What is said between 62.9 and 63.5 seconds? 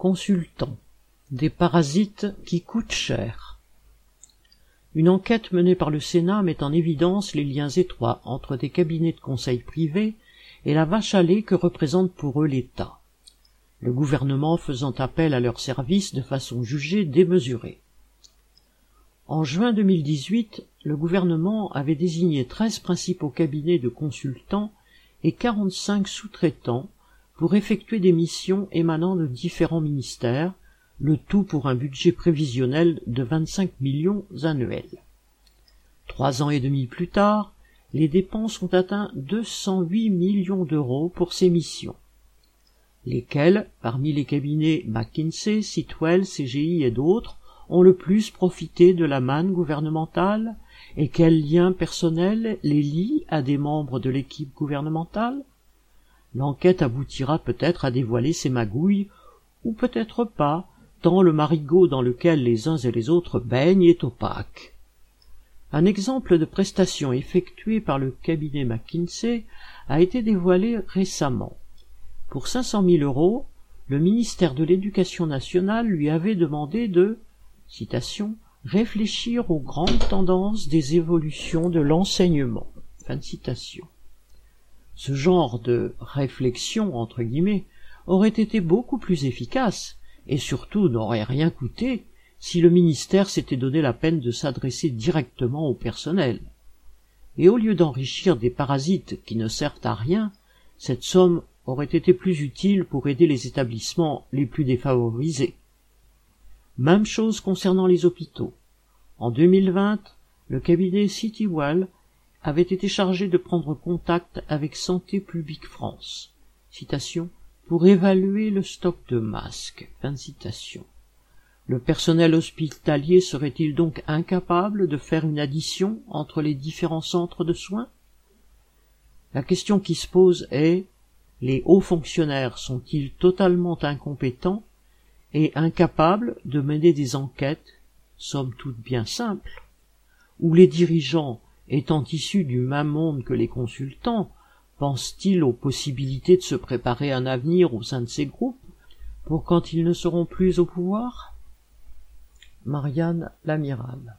les autres